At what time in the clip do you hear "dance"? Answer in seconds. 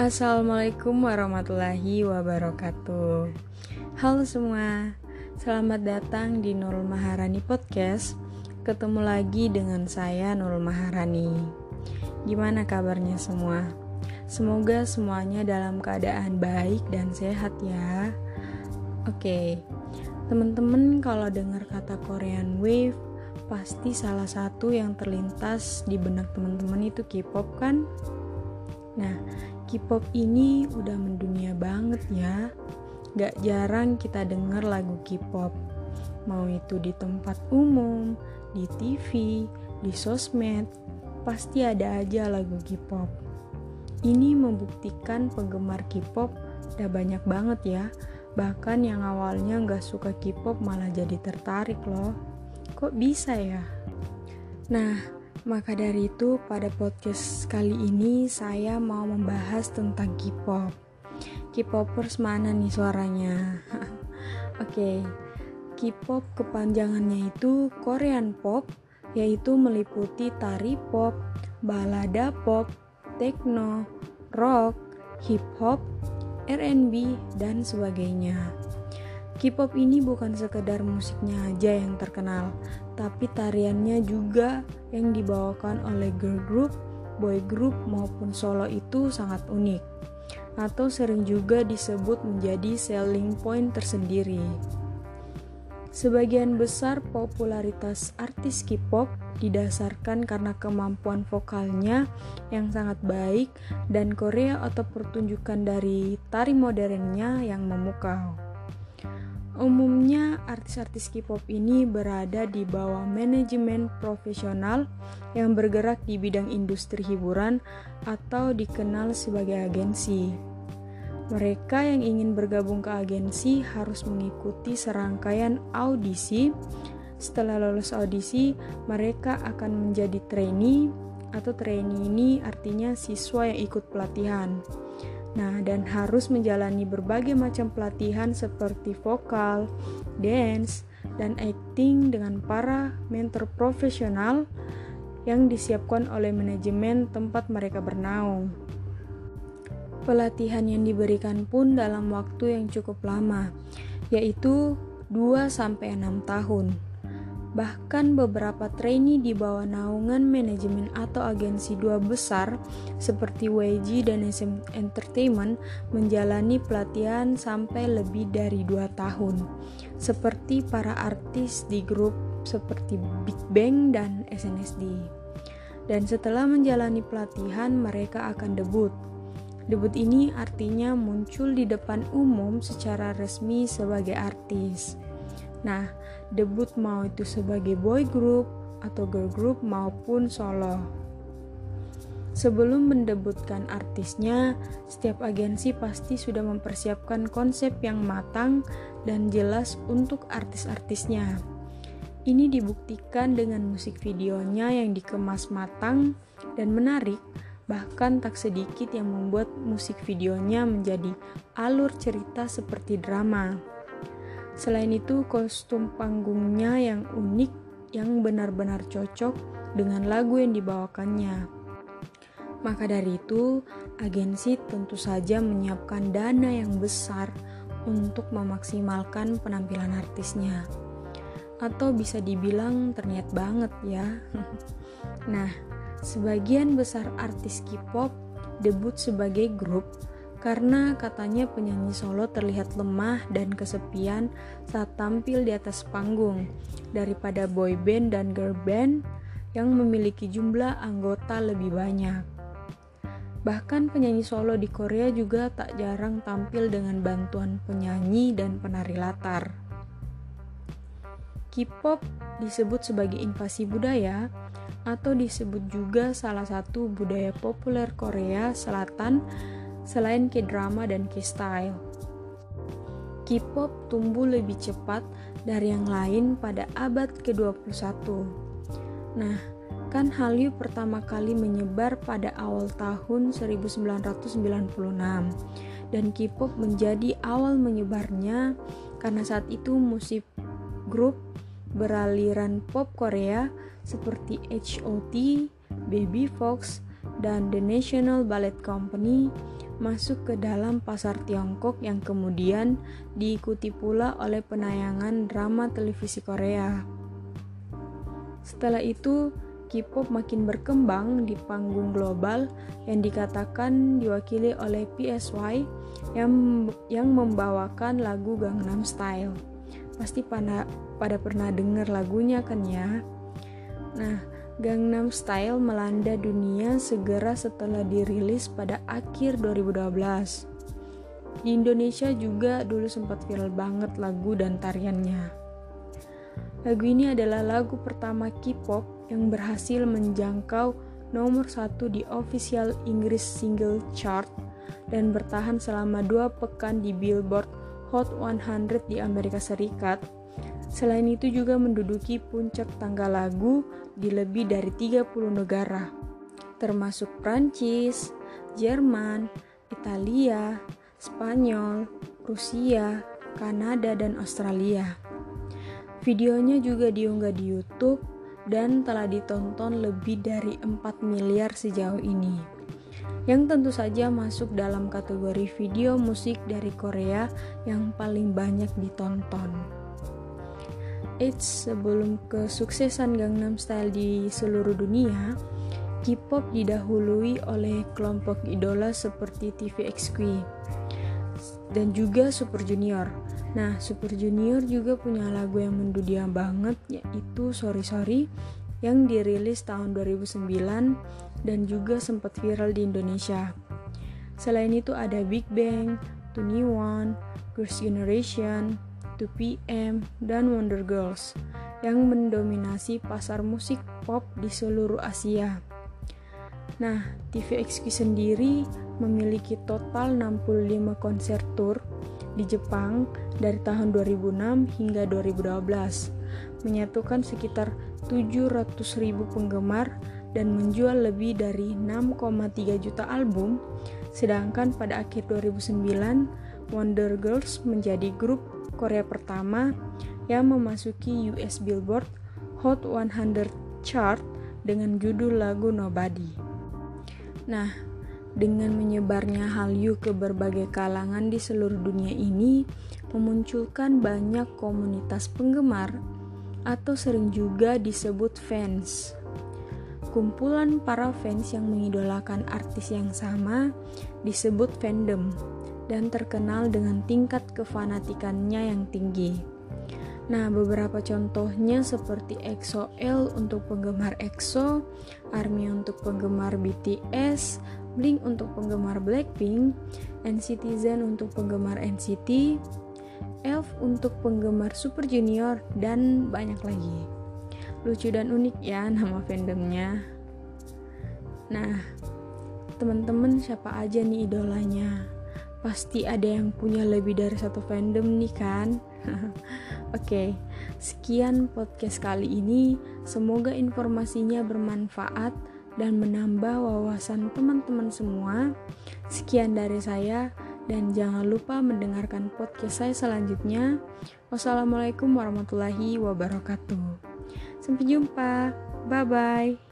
140.18-140.82